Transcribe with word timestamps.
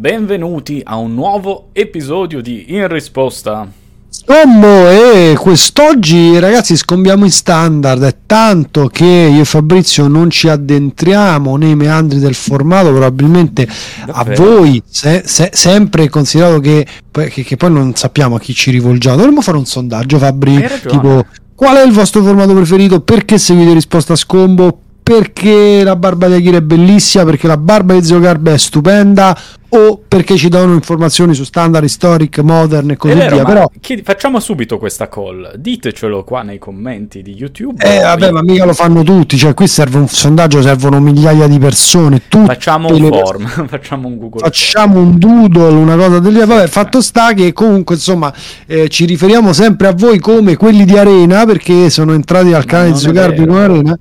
Benvenuti 0.00 0.80
a 0.82 0.96
un 0.96 1.12
nuovo 1.12 1.68
episodio 1.72 2.40
di 2.40 2.64
In 2.68 2.88
Risposta. 2.88 3.70
Scombo 4.08 4.88
e 4.88 5.36
quest'oggi 5.38 6.38
ragazzi 6.38 6.74
scombiamo 6.74 7.26
in 7.26 7.30
standard, 7.30 8.02
è 8.04 8.16
tanto 8.24 8.86
che 8.86 9.04
io 9.04 9.42
e 9.42 9.44
Fabrizio 9.44 10.08
non 10.08 10.30
ci 10.30 10.48
addentriamo 10.48 11.54
nei 11.56 11.76
meandri 11.76 12.18
del 12.18 12.32
formato, 12.32 12.88
probabilmente 12.88 13.68
Davvero? 14.06 14.42
a 14.42 14.46
voi, 14.46 14.82
se, 14.88 15.22
se, 15.26 15.50
sempre 15.52 16.08
considerato 16.08 16.60
che, 16.60 16.86
che, 17.10 17.42
che, 17.44 17.56
poi 17.58 17.70
non 17.70 17.94
sappiamo 17.94 18.36
a 18.36 18.40
chi 18.40 18.54
ci 18.54 18.70
rivolgiamo, 18.70 19.16
dovremmo 19.16 19.42
fare 19.42 19.58
un 19.58 19.66
sondaggio 19.66 20.16
Fabri, 20.16 20.66
tipo 20.88 21.26
qual 21.54 21.76
è 21.76 21.84
il 21.84 21.92
vostro 21.92 22.22
formato 22.22 22.54
preferito, 22.54 23.02
perché 23.02 23.36
seguite 23.36 23.74
risposta 23.74 24.14
a 24.14 24.16
scombo, 24.16 24.80
perché 25.10 25.82
la 25.82 25.96
barba 25.96 26.28
di 26.28 26.34
Akira 26.34 26.58
è 26.58 26.62
bellissima, 26.62 27.24
perché 27.24 27.48
la 27.48 27.56
barba 27.56 27.94
di 27.94 28.04
Zio 28.04 28.20
Garba 28.20 28.52
è 28.52 28.58
stupenda 28.58 29.36
o 29.70 30.00
perché 30.06 30.36
ci 30.36 30.48
danno 30.48 30.74
informazioni 30.74 31.34
su 31.34 31.42
standard, 31.42 31.84
historic, 31.84 32.38
modern 32.38 32.92
e 32.92 32.96
così 32.96 33.14
vero, 33.14 33.34
via. 33.34 33.44
Però... 33.44 33.70
Chiedi, 33.80 34.02
facciamo 34.02 34.38
subito 34.38 34.78
questa 34.78 35.08
call, 35.08 35.56
ditecelo 35.56 36.22
qua 36.22 36.42
nei 36.42 36.58
commenti 36.58 37.22
di 37.22 37.34
YouTube. 37.34 37.82
Eh, 37.84 38.00
vabbè, 38.02 38.26
io... 38.26 38.32
ma 38.32 38.42
mica 38.42 38.64
lo 38.64 38.72
fanno 38.72 39.02
tutti, 39.02 39.36
cioè 39.36 39.52
qui 39.52 39.66
serve 39.66 39.98
un 39.98 40.06
sondaggio, 40.06 40.62
servono 40.62 41.00
migliaia 41.00 41.48
di 41.48 41.58
persone. 41.58 42.22
Facciamo 42.28 42.94
un 42.94 43.08
form, 43.08 43.46
facciamo 43.66 44.06
un 44.06 44.16
Google. 44.16 44.42
Facciamo 44.44 45.00
un 45.00 45.18
doodle, 45.18 45.72
una 45.72 45.96
cosa 45.96 46.20
del 46.20 46.32
genere. 46.32 46.46
Vabbè, 46.46 46.68
fatto 46.68 47.00
sta 47.02 47.32
che 47.32 47.52
comunque, 47.52 47.96
insomma, 47.96 48.32
eh, 48.64 48.88
ci 48.88 49.06
riferiamo 49.06 49.52
sempre 49.52 49.88
a 49.88 49.92
voi 49.92 50.20
come 50.20 50.54
quelli 50.54 50.84
di 50.84 50.96
Arena, 50.96 51.44
perché 51.46 51.90
sono 51.90 52.12
entrati 52.12 52.52
al 52.52 52.64
canale 52.64 52.92
di 52.92 52.98
Zugarbi 52.98 53.44
con 53.44 53.56
Arena. 53.56 53.98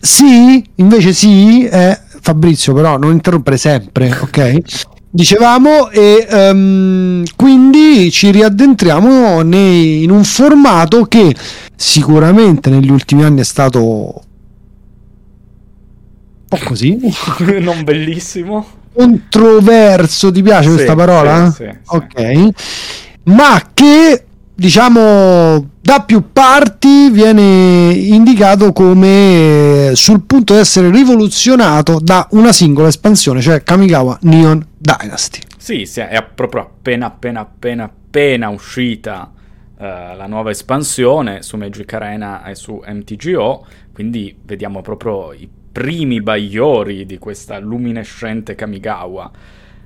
Sì, 0.00 0.64
invece 0.76 1.12
sì, 1.12 1.64
eh, 1.64 1.98
Fabrizio 2.20 2.74
però 2.74 2.98
non 2.98 3.12
interrompere 3.12 3.56
sempre, 3.56 4.16
ok? 4.20 4.58
Dicevamo 5.10 5.88
e 5.88 6.26
um, 6.30 7.24
quindi 7.34 8.10
ci 8.10 8.30
riaddentriamo 8.30 9.40
nei, 9.42 10.02
in 10.02 10.10
un 10.10 10.22
formato 10.22 11.04
che 11.04 11.34
sicuramente 11.74 12.68
negli 12.68 12.90
ultimi 12.90 13.24
anni 13.24 13.40
è 13.40 13.44
stato 13.44 13.80
un 13.80 14.12
po' 16.46 16.58
così, 16.62 16.98
non 17.60 17.84
bellissimo, 17.84 18.66
controverso, 18.92 20.30
ti 20.30 20.42
piace 20.42 20.68
sì, 20.68 20.74
questa 20.74 20.94
parola? 20.94 21.50
Sì, 21.50 21.64
sì, 21.64 21.78
ok, 21.86 22.48
ma 23.24 23.62
che 23.72 24.24
diciamo 24.58 25.70
da 25.80 26.02
più 26.02 26.32
parti 26.32 27.10
viene 27.10 27.92
indicato 27.92 28.72
come 28.72 29.92
sul 29.94 30.22
punto 30.22 30.54
di 30.54 30.58
essere 30.58 30.90
rivoluzionato 30.90 32.00
da 32.02 32.26
una 32.32 32.50
singola 32.50 32.88
espansione, 32.88 33.40
cioè 33.40 33.62
Kamigawa 33.62 34.18
Neon 34.22 34.66
Dynasty. 34.76 35.38
Sì, 35.56 35.86
sì 35.86 36.00
è 36.00 36.24
proprio 36.34 36.62
appena 36.62 37.06
appena 37.06 37.40
appena 37.40 37.84
appena 37.84 38.48
uscita 38.48 39.30
uh, 39.32 39.76
la 39.78 40.26
nuova 40.26 40.50
espansione 40.50 41.42
su 41.42 41.56
Magic 41.56 41.92
Arena 41.92 42.44
e 42.44 42.56
su 42.56 42.82
MTGO, 42.84 43.64
quindi 43.92 44.36
vediamo 44.42 44.82
proprio 44.82 45.32
i 45.32 45.48
primi 45.70 46.20
bagliori 46.20 47.06
di 47.06 47.18
questa 47.18 47.60
luminescente 47.60 48.56
Kamigawa. 48.56 49.30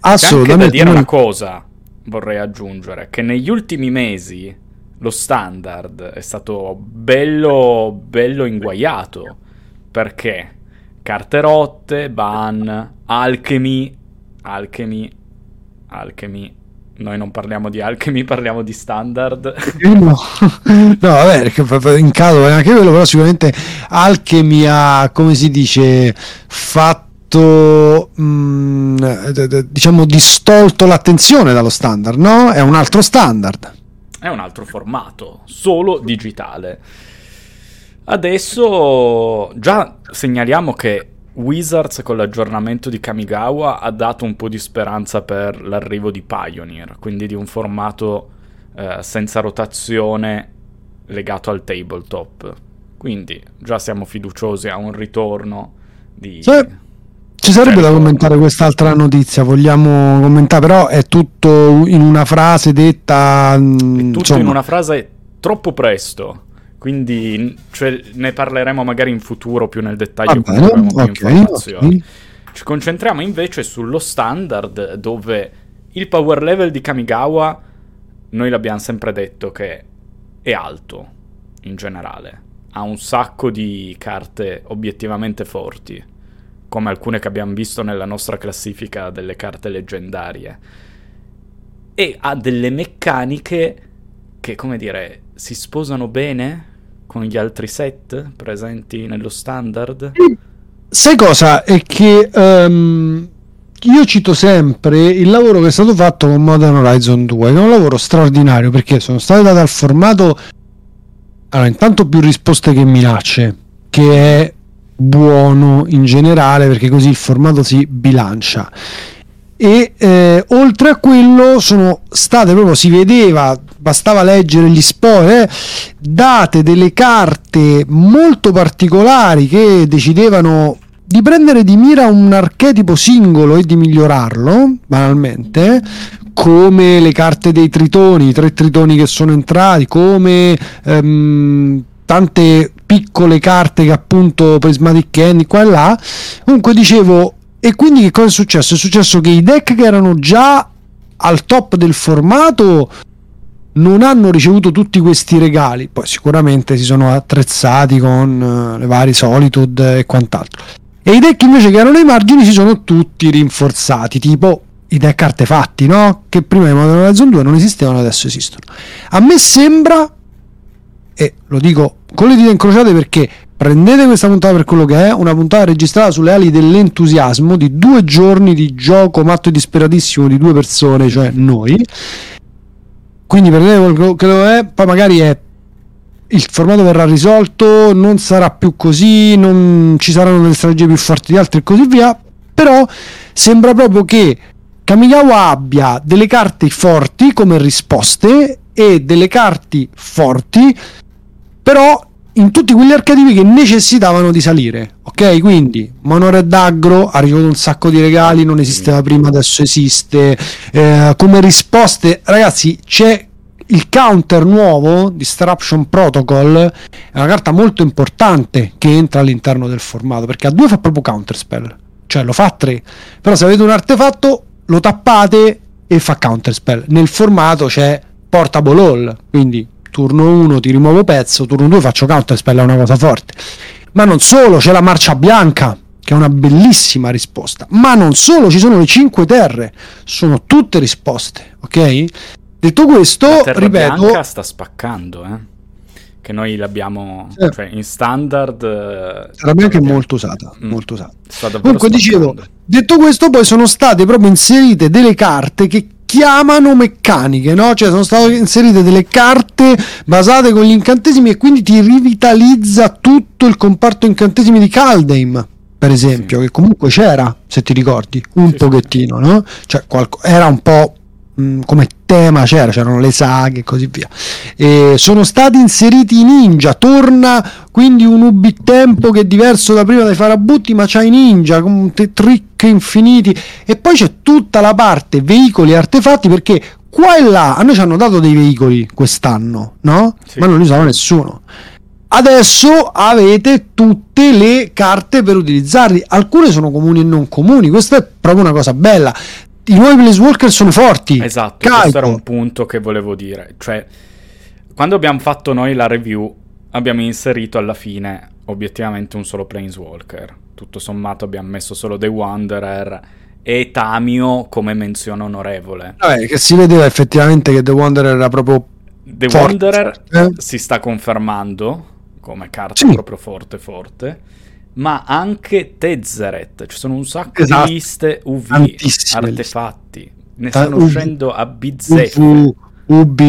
Assolutamente. 0.00 0.46
C'è 0.46 0.64
anche 0.64 0.76
da 0.78 0.84
dire 0.84 0.90
una 0.90 1.04
cosa, 1.04 1.62
vorrei 2.04 2.38
aggiungere, 2.38 3.08
che 3.10 3.20
negli 3.20 3.50
ultimi 3.50 3.90
mesi 3.90 4.61
lo 5.02 5.10
standard 5.10 6.00
è 6.00 6.20
stato 6.20 6.76
bello, 6.80 8.00
bello 8.08 8.44
inguaiato. 8.44 9.36
Perché? 9.90 10.54
Carte 11.02 11.40
rotte, 11.40 12.08
ban, 12.08 12.92
alchemy, 13.06 13.94
alchemy, 14.42 15.10
alchemy. 15.88 16.54
Noi 16.98 17.18
non 17.18 17.32
parliamo 17.32 17.68
di 17.68 17.80
alchemy, 17.80 18.22
parliamo 18.24 18.62
di 18.62 18.72
standard. 18.72 19.54
No, 19.80 20.16
no 20.38 20.96
vabbè, 21.00 21.98
in 21.98 22.12
caso 22.12 22.46
anche 22.46 22.72
quello, 22.72 22.92
però 22.92 23.04
sicuramente 23.04 23.52
alchemy 23.88 24.66
ha, 24.68 25.10
come 25.12 25.34
si 25.34 25.50
dice, 25.50 26.14
fatto 26.46 28.10
mh, 28.14 28.22
mm, 28.22 28.96
diciamo 29.68 30.04
distolto 30.04 30.86
l'attenzione 30.86 31.52
dallo 31.52 31.70
standard, 31.70 32.18
no? 32.20 32.52
È 32.52 32.60
un 32.60 32.76
altro 32.76 33.02
standard 33.02 33.80
è 34.22 34.28
un 34.28 34.38
altro 34.38 34.64
formato, 34.64 35.40
solo 35.46 35.98
digitale. 35.98 36.78
Adesso 38.04 39.52
già 39.56 39.96
segnaliamo 40.08 40.72
che 40.74 41.08
Wizards 41.32 42.02
con 42.04 42.16
l'aggiornamento 42.16 42.88
di 42.88 43.00
Kamigawa 43.00 43.80
ha 43.80 43.90
dato 43.90 44.24
un 44.24 44.36
po' 44.36 44.48
di 44.48 44.58
speranza 44.58 45.22
per 45.22 45.60
l'arrivo 45.60 46.12
di 46.12 46.22
Pioneer, 46.22 46.98
quindi 47.00 47.26
di 47.26 47.34
un 47.34 47.46
formato 47.46 48.30
eh, 48.76 48.98
senza 49.02 49.40
rotazione 49.40 50.52
legato 51.06 51.50
al 51.50 51.64
tabletop. 51.64 52.54
Quindi 52.96 53.42
già 53.58 53.80
siamo 53.80 54.04
fiduciosi 54.04 54.68
a 54.68 54.76
un 54.76 54.92
ritorno 54.92 55.72
di... 56.14 56.44
Sì 56.44 56.90
ci 57.42 57.50
sarebbe 57.50 57.80
certo. 57.80 57.88
da 57.88 57.96
commentare 57.96 58.38
quest'altra 58.38 58.94
notizia, 58.94 59.42
vogliamo 59.42 60.20
commentare, 60.20 60.64
però 60.64 60.86
è 60.86 61.02
tutto 61.02 61.82
in 61.88 62.00
una 62.00 62.24
frase 62.24 62.72
detta... 62.72 63.56
Mm, 63.58 63.74
è 63.74 63.78
tutto 63.78 64.18
insomma. 64.20 64.40
in 64.40 64.46
una 64.46 64.62
frase 64.62 65.10
troppo 65.40 65.72
presto, 65.72 66.44
quindi 66.78 67.58
cioè, 67.72 68.00
ne 68.12 68.32
parleremo 68.32 68.84
magari 68.84 69.10
in 69.10 69.18
futuro 69.18 69.66
più 69.66 69.82
nel 69.82 69.96
dettaglio 69.96 70.40
avremo 70.44 70.86
più 70.86 71.00
okay, 71.00 71.32
informazioni. 71.32 71.86
Okay. 71.86 72.02
Ci 72.52 72.62
concentriamo 72.62 73.20
invece 73.20 73.64
sullo 73.64 73.98
standard 73.98 74.94
dove 74.94 75.52
il 75.90 76.06
power 76.06 76.44
level 76.44 76.70
di 76.70 76.80
Kamigawa, 76.80 77.60
noi 78.30 78.50
l'abbiamo 78.50 78.78
sempre 78.78 79.10
detto 79.10 79.50
che 79.50 79.84
è 80.40 80.52
alto 80.52 81.06
in 81.62 81.74
generale, 81.74 82.42
ha 82.70 82.82
un 82.82 82.98
sacco 82.98 83.50
di 83.50 83.96
carte 83.98 84.62
obiettivamente 84.66 85.44
forti 85.44 86.10
come 86.72 86.88
alcune 86.88 87.18
che 87.18 87.28
abbiamo 87.28 87.52
visto 87.52 87.82
nella 87.82 88.06
nostra 88.06 88.38
classifica 88.38 89.10
delle 89.10 89.36
carte 89.36 89.68
leggendarie. 89.68 90.58
E 91.92 92.16
ha 92.18 92.34
delle 92.34 92.70
meccaniche 92.70 93.82
che, 94.40 94.54
come 94.54 94.78
dire, 94.78 95.20
si 95.34 95.54
sposano 95.54 96.08
bene 96.08 96.64
con 97.06 97.24
gli 97.24 97.36
altri 97.36 97.66
set 97.66 98.30
presenti 98.34 99.06
nello 99.06 99.28
standard. 99.28 100.12
Sai 100.88 101.14
cosa? 101.14 101.62
È 101.62 101.78
che 101.82 102.30
um, 102.32 103.28
io 103.82 104.04
cito 104.06 104.32
sempre 104.32 105.08
il 105.08 105.28
lavoro 105.28 105.60
che 105.60 105.66
è 105.66 105.70
stato 105.70 105.94
fatto 105.94 106.26
con 106.26 106.42
Modern 106.42 106.76
Horizon 106.76 107.26
2, 107.26 107.52
che 107.52 107.58
è 107.58 107.60
un 107.60 107.68
lavoro 107.68 107.98
straordinario 107.98 108.70
perché 108.70 108.98
sono 108.98 109.18
state 109.18 109.42
date 109.42 109.60
al 109.60 109.68
formato 109.68 110.38
allora, 111.50 111.68
intanto 111.68 112.08
più 112.08 112.20
risposte 112.20 112.72
che 112.72 112.82
minacce, 112.82 113.56
che 113.90 114.40
è 114.40 114.54
buono 114.94 115.84
in 115.88 116.04
generale 116.04 116.66
perché 116.66 116.88
così 116.88 117.08
il 117.08 117.16
formato 117.16 117.62
si 117.62 117.86
bilancia. 117.86 118.70
E 119.56 119.92
eh, 119.96 120.44
oltre 120.48 120.90
a 120.90 120.96
quello 120.96 121.60
sono 121.60 122.00
state 122.08 122.52
proprio 122.52 122.74
si 122.74 122.90
vedeva 122.90 123.56
bastava 123.82 124.22
leggere 124.22 124.68
gli 124.70 124.80
spoiler 124.80 125.48
date 125.98 126.62
delle 126.62 126.92
carte 126.92 127.84
molto 127.88 128.52
particolari 128.52 129.48
che 129.48 129.86
decidevano 129.88 130.78
di 131.04 131.20
prendere 131.20 131.64
di 131.64 131.76
mira 131.76 132.06
un 132.06 132.32
archetipo 132.32 132.96
singolo 132.96 133.56
e 133.56 133.62
di 133.62 133.76
migliorarlo 133.76 134.76
banalmente 134.86 135.82
come 136.32 136.98
le 137.00 137.12
carte 137.12 137.52
dei 137.52 137.68
tritoni, 137.68 138.28
i 138.28 138.32
tre 138.32 138.54
tritoni 138.54 138.96
che 138.96 139.06
sono 139.06 139.32
entrati, 139.32 139.86
come 139.86 140.56
ehm, 140.84 141.82
tante 142.04 142.72
piccole 143.12 143.38
carte 143.38 143.84
che 143.84 143.92
appunto 143.92 144.58
Prismatic 144.58 145.08
Candy 145.10 145.44
qua 145.44 145.60
e 145.60 145.64
là. 145.64 146.00
Comunque 146.44 146.72
dicevo, 146.72 147.34
e 147.60 147.74
quindi 147.74 148.00
che 148.00 148.10
cosa 148.10 148.28
è 148.28 148.30
successo? 148.30 148.74
È 148.74 148.78
successo 148.78 149.20
che 149.20 149.28
i 149.28 149.42
deck 149.42 149.74
che 149.74 149.84
erano 149.84 150.14
già 150.14 150.66
al 151.16 151.44
top 151.44 151.76
del 151.76 151.92
formato 151.92 152.90
non 153.74 154.02
hanno 154.02 154.30
ricevuto 154.30 154.72
tutti 154.72 154.98
questi 154.98 155.38
regali, 155.38 155.88
poi 155.88 156.06
sicuramente 156.06 156.76
si 156.76 156.84
sono 156.84 157.14
attrezzati 157.14 157.98
con 157.98 158.40
uh, 158.40 158.78
le 158.78 158.86
varie 158.86 159.12
Solitude 159.12 159.98
e 159.98 160.06
quant'altro. 160.06 160.62
E 161.02 161.12
i 161.12 161.20
deck 161.20 161.40
invece 161.42 161.70
che 161.70 161.78
erano 161.78 161.96
ai 161.96 162.04
margini 162.04 162.44
si 162.44 162.52
sono 162.52 162.82
tutti 162.82 163.30
rinforzati, 163.30 164.18
tipo 164.18 164.62
i 164.88 164.98
deck 164.98 165.22
artefatti, 165.22 165.86
no? 165.86 166.24
Che 166.28 166.42
prima 166.42 166.66
di 166.66 166.74
Modern 166.74 166.98
Horizon 166.98 167.30
2 167.30 167.42
non 167.42 167.54
esistevano, 167.54 167.98
adesso 167.98 168.26
esistono. 168.26 168.60
A 169.10 169.20
me 169.20 169.38
sembra 169.38 170.10
e 171.14 171.34
lo 171.46 171.58
dico 171.58 171.96
con 172.14 172.28
le 172.28 172.36
dita 172.36 172.50
incrociate 172.50 172.92
perché 172.92 173.28
prendete 173.56 174.06
questa 174.06 174.26
puntata 174.28 174.54
per 174.54 174.64
quello 174.64 174.84
che 174.84 175.06
è, 175.06 175.12
una 175.12 175.34
puntata 175.34 175.64
registrata 175.64 176.10
sulle 176.10 176.32
ali 176.32 176.50
dell'entusiasmo 176.50 177.56
di 177.56 177.78
due 177.78 178.02
giorni 178.04 178.54
di 178.54 178.74
gioco 178.74 179.22
matto 179.22 179.48
e 179.48 179.52
disperatissimo 179.52 180.26
di 180.26 180.38
due 180.38 180.52
persone, 180.52 181.08
cioè 181.08 181.30
noi. 181.32 181.84
Quindi 183.26 183.50
prendete 183.50 183.78
quello 183.78 184.14
che 184.14 184.26
lo 184.26 184.44
è, 184.46 184.66
poi 184.66 184.86
magari 184.86 185.18
è 185.20 185.38
il 186.32 186.46
formato 186.50 186.82
verrà 186.82 187.04
risolto, 187.04 187.92
non 187.92 188.18
sarà 188.18 188.50
più 188.50 188.74
così, 188.76 189.36
non 189.36 189.96
ci 189.98 190.12
saranno 190.12 190.42
delle 190.42 190.54
strategie 190.54 190.86
più 190.86 190.96
forti 190.96 191.32
di 191.32 191.38
altre 191.38 191.60
e 191.60 191.62
così 191.62 191.86
via. 191.86 192.18
Però 192.54 192.86
sembra 193.32 193.74
proprio 193.74 194.04
che 194.04 194.38
Kamigawa 194.84 195.48
abbia 195.48 196.00
delle 196.02 196.26
carte 196.26 196.68
forti 196.68 197.32
come 197.32 197.58
risposte 197.58 198.58
e 198.72 199.00
delle 199.00 199.28
carte 199.28 199.88
forti, 199.94 200.76
però 201.62 202.10
in 202.34 202.50
tutti 202.50 202.72
quegli 202.72 202.92
archetipi 202.92 203.34
che 203.34 203.42
necessitavano 203.42 204.30
di 204.30 204.40
salire. 204.40 204.96
Ok, 205.02 205.40
quindi 205.40 205.90
Monored 206.02 206.52
Agro 206.52 207.10
ha 207.10 207.18
ricevuto 207.18 207.46
un 207.46 207.54
sacco 207.54 207.90
di 207.90 208.00
regali, 208.00 208.44
non 208.44 208.58
esisteva 208.58 209.02
prima, 209.02 209.28
adesso 209.28 209.62
esiste. 209.62 210.36
Eh, 210.72 211.14
come 211.16 211.40
risposte, 211.40 212.20
ragazzi, 212.24 212.78
c'è 212.84 213.26
il 213.66 213.88
counter 213.88 214.44
nuovo, 214.44 215.10
Disruption 215.10 215.88
Protocol, 215.88 216.72
è 217.12 217.18
una 217.18 217.26
carta 217.26 217.52
molto 217.52 217.82
importante 217.82 218.72
che 218.78 218.88
entra 218.88 219.20
all'interno 219.20 219.68
del 219.68 219.80
formato 219.80 220.26
perché 220.26 220.46
a 220.46 220.50
due 220.50 220.68
fa 220.68 220.78
proprio 220.78 221.02
counter 221.02 221.36
spell, 221.36 221.76
cioè 222.06 222.22
lo 222.22 222.32
fa 222.32 222.44
a 222.46 222.50
tre. 222.50 222.82
Però 223.20 223.34
se 223.34 223.44
avete 223.44 223.62
un 223.62 223.70
artefatto 223.70 224.44
lo 224.66 224.80
tappate 224.80 225.60
e 225.86 225.98
fa 225.98 226.16
counter 226.16 226.54
spell. 226.54 226.84
Nel 226.88 227.08
formato 227.08 227.66
c'è 227.66 228.00
portable 228.28 228.80
all, 228.80 229.16
quindi 229.30 229.66
turno 229.92 230.40
1 230.40 230.58
ti 230.58 230.70
rimuovo 230.70 231.04
pezzo, 231.04 231.44
turno 231.44 231.68
2 231.68 231.80
faccio 231.80 232.06
counter 232.06 232.36
spell, 232.36 232.58
è 232.58 232.62
una 232.62 232.76
cosa 232.76 232.96
forte. 232.96 233.34
Ma 233.92 234.04
non 234.04 234.18
solo, 234.18 234.56
c'è 234.56 234.72
la 234.72 234.80
marcia 234.80 235.14
bianca, 235.14 235.78
che 236.00 236.14
è 236.14 236.16
una 236.16 236.30
bellissima 236.30 237.10
risposta. 237.10 237.66
Ma 237.70 237.94
non 237.94 238.14
solo, 238.14 238.50
ci 238.50 238.58
sono 238.58 238.78
le 238.78 238.86
5 238.86 239.26
terre, 239.26 239.72
sono 240.04 240.44
tutte 240.46 240.78
risposte, 240.78 241.56
ok? 241.60 242.04
Detto 242.58 242.86
questo, 242.86 243.42
la 243.44 243.52
ripeto... 243.52 243.68
Bianca 243.68 244.22
sta 244.22 244.42
spaccando, 244.42 245.24
eh? 245.24 245.50
Che 246.22 246.32
noi 246.32 246.56
l'abbiamo 246.56 247.28
eh. 247.36 247.50
cioè, 247.50 247.68
in 247.70 247.82
standard. 247.82 248.62
Eh, 248.62 249.30
la 249.44 249.54
bianca 249.54 249.78
è 249.78 249.80
molto 249.80 250.14
usata. 250.14 250.52
Mm. 250.64 250.70
Molto 250.70 250.94
usata. 250.94 251.60
Comunque, 251.60 251.90
dicevo, 251.90 252.34
detto 252.64 252.96
questo, 252.96 253.28
poi 253.28 253.44
sono 253.44 253.66
state 253.66 254.06
proprio 254.06 254.28
inserite 254.28 254.88
delle 254.88 255.14
carte 255.14 255.66
che 255.66 255.88
chiamano 256.12 256.74
meccaniche, 256.74 257.54
no? 257.54 257.72
Cioè 257.72 257.88
sono 257.88 258.02
state 258.02 258.34
inserite 258.34 258.82
delle 258.82 259.06
carte 259.06 259.74
basate 260.04 260.52
con 260.52 260.62
gli 260.62 260.70
incantesimi 260.70 261.30
e 261.30 261.36
quindi 261.38 261.62
ti 261.62 261.80
rivitalizza 261.80 262.90
tutto 263.00 263.46
il 263.46 263.56
comparto 263.56 264.04
incantesimi 264.04 264.58
di 264.58 264.68
Kaldheim, 264.68 265.46
per 265.78 265.90
esempio, 265.90 266.38
sì. 266.38 266.44
che 266.44 266.50
comunque 266.50 266.90
c'era, 266.90 267.34
se 267.46 267.62
ti 267.62 267.72
ricordi, 267.72 268.22
un 268.34 268.50
sì, 268.50 268.56
pochettino, 268.56 269.18
no? 269.20 269.42
Cioè 269.64 269.84
qualco- 269.86 270.20
era 270.22 270.44
un 270.48 270.58
po' 270.58 270.96
mh, 271.34 271.60
come 271.64 271.86
tema 272.04 272.42
c'era, 272.44 272.70
c'erano 272.70 272.98
le 272.98 273.10
saghe 273.10 273.60
e 273.60 273.64
così 273.64 273.88
via. 273.90 274.08
E 274.56 274.94
sono 274.96 275.24
stati 275.24 275.58
inseriti 275.58 276.20
i 276.20 276.24
ninja, 276.24 276.74
torna 276.74 277.44
quindi 277.70 278.04
un 278.04 278.22
ubi 278.22 278.54
tempo 278.62 279.10
che 279.10 279.20
è 279.20 279.24
diverso 279.24 279.74
da 279.74 279.84
prima 279.84 280.02
dai 280.02 280.14
farabutti, 280.14 280.74
ma 280.74 280.84
c'ha 280.86 281.02
i 281.02 281.10
ninja 281.10 281.62
con 281.62 281.92
trick 281.94 282.62
infiniti 282.64 283.36
e 283.64 283.76
poi 283.76 283.94
c'è 283.94 284.14
tutta 284.22 284.60
la 284.60 284.74
parte 284.74 285.20
veicoli 285.22 285.72
e 285.72 285.76
artefatti 285.76 286.28
perché 286.28 286.62
qua 286.88 287.16
e 287.16 287.22
là 287.22 287.56
a 287.56 287.62
noi 287.62 287.74
ci 287.74 287.80
hanno 287.80 287.96
dato 287.96 288.20
dei 288.20 288.34
veicoli 288.34 288.88
quest'anno, 288.92 289.74
no? 289.80 290.16
Sì. 290.26 290.38
Ma 290.38 290.46
non 290.46 290.58
li 290.58 290.62
usava 290.62 290.84
nessuno. 290.84 291.40
Adesso 292.14 292.90
avete 292.92 293.68
tutte 293.72 294.32
le 294.32 294.72
carte 294.74 295.22
per 295.22 295.34
utilizzarli. 295.36 296.04
Alcune 296.08 296.50
sono 296.50 296.70
comuni 296.70 297.00
e 297.00 297.04
non 297.04 297.26
comuni. 297.26 297.70
Questa 297.70 297.96
è 297.96 298.06
proprio 298.20 298.44
una 298.44 298.52
cosa 298.52 298.74
bella 298.74 299.14
i 299.64 299.74
nuovi 299.74 299.94
Planeswalker 299.94 300.50
sono 300.50 300.70
forti. 300.70 301.22
Esatto, 301.22 301.56
Caico. 301.58 301.80
questo 301.80 301.98
era 301.98 302.06
un 302.06 302.22
punto 302.22 302.66
che 302.66 302.78
volevo 302.78 303.14
dire. 303.14 303.54
Cioè, 303.58 303.86
quando 304.74 304.96
abbiamo 304.96 305.18
fatto 305.18 305.52
noi 305.52 305.74
la 305.74 305.86
review, 305.86 306.34
abbiamo 306.70 307.02
inserito 307.02 307.58
alla 307.58 307.74
fine 307.74 308.30
obiettivamente 308.46 309.16
un 309.16 309.24
solo 309.24 309.44
Planeswalker. 309.44 310.36
Tutto 310.54 310.78
sommato 310.78 311.24
abbiamo 311.24 311.48
messo 311.48 311.74
solo 311.74 311.96
The 311.96 312.08
Wanderer 312.08 313.00
e 313.42 313.70
Tamio 313.72 314.46
come 314.48 314.74
menzione 314.74 315.22
onorevole. 315.22 315.94
Vabbè, 315.98 316.26
che 316.26 316.38
si 316.38 316.54
vedeva 316.54 316.84
effettivamente 316.84 317.52
che 317.52 317.62
The 317.62 317.72
Wanderer 317.72 318.16
era 318.16 318.28
proprio 318.28 318.64
The 319.04 319.28
forte, 319.28 319.46
Wanderer 319.46 320.02
eh? 320.10 320.30
si 320.36 320.58
sta 320.58 320.80
confermando 320.80 321.86
come 322.20 322.50
carta 322.50 322.86
sì. 322.86 322.92
proprio 322.92 323.16
forte 323.16 323.58
forte 323.58 324.20
ma 324.74 325.04
anche 325.06 325.74
Tezzeret. 325.78 326.66
Ci 326.66 326.78
sono 326.78 326.94
un 326.94 327.04
sacco 327.04 327.42
esatto. 327.42 327.66
di 327.66 327.72
liste 327.72 328.20
UV, 328.24 328.74
artefatti. 329.14 330.10
Ne 330.34 330.50
stanno 330.50 330.76
uh, 330.76 330.82
uscendo 330.82 331.32
a 331.32 331.46
bizzeffe. 331.46 332.20
UV, 332.20 332.54
UB 332.86 333.20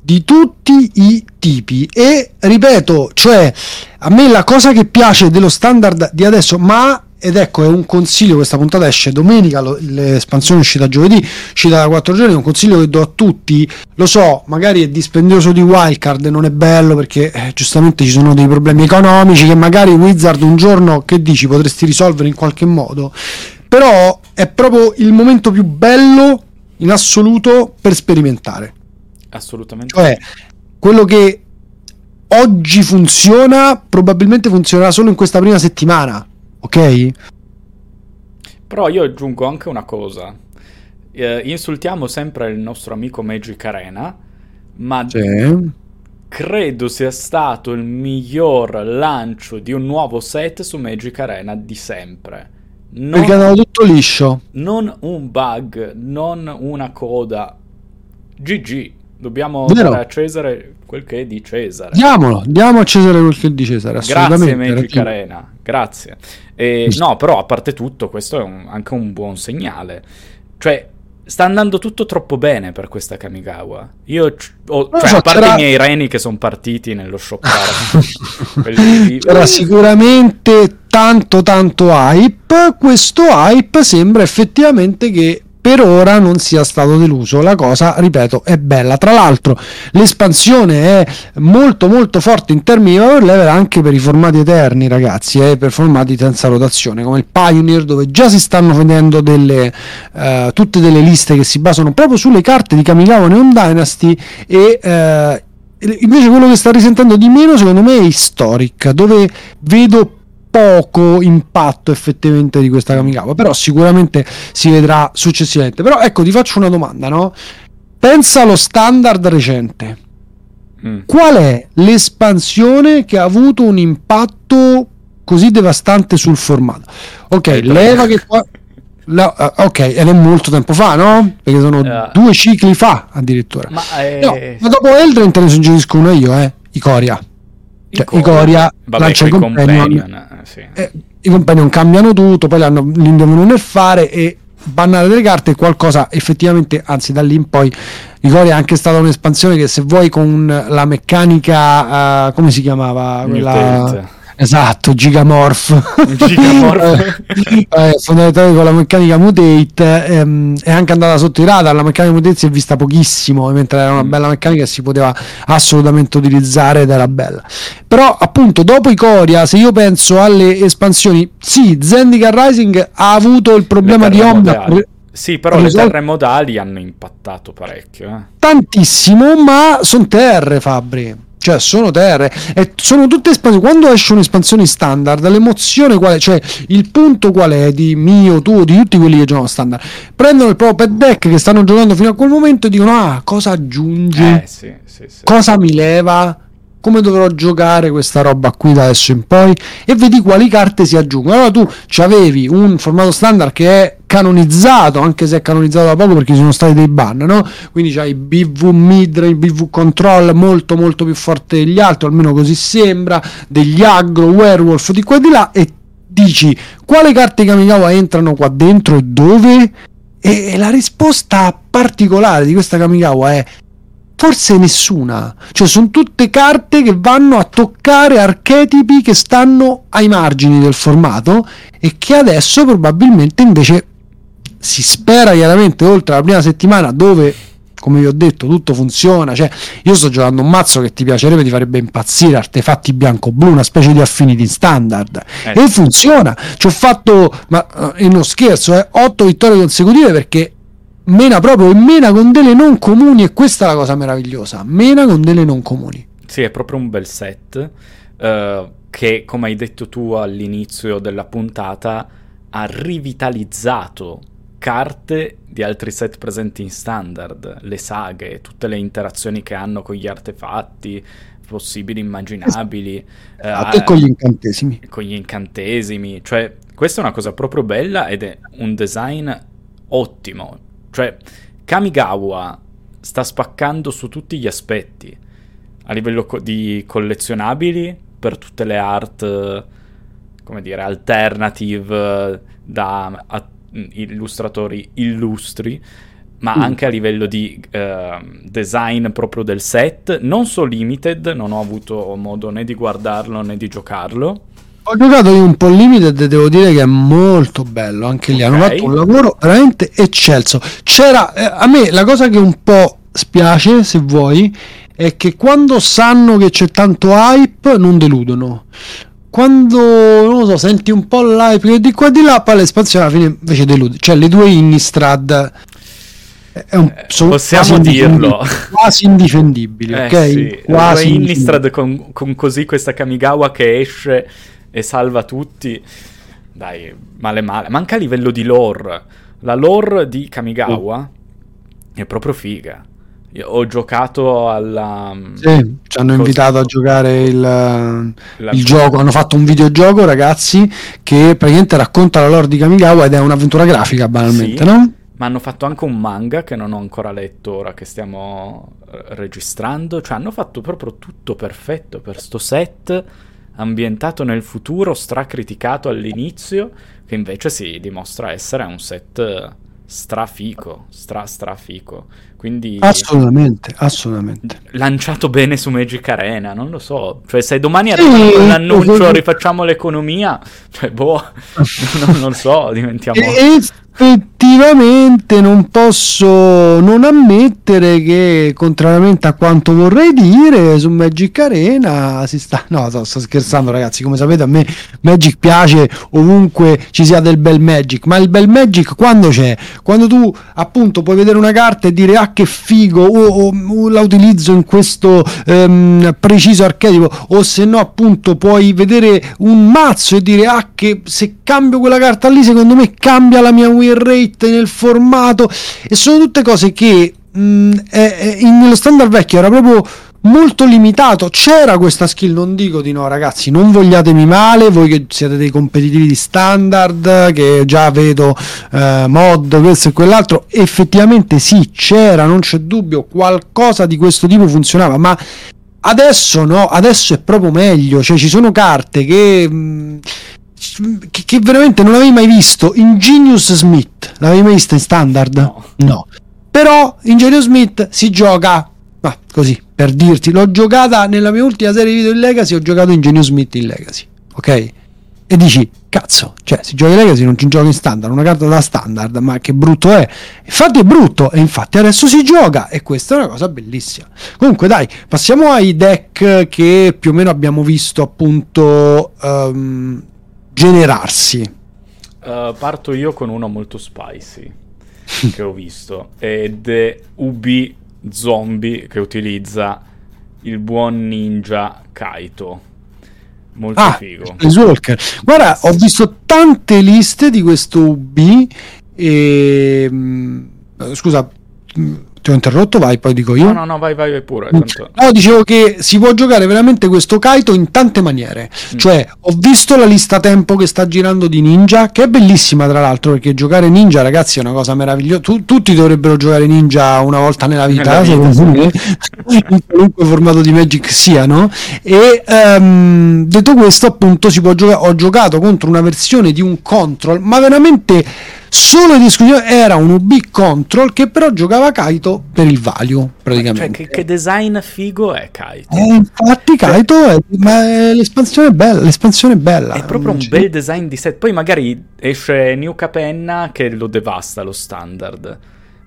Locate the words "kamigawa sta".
281.64-283.24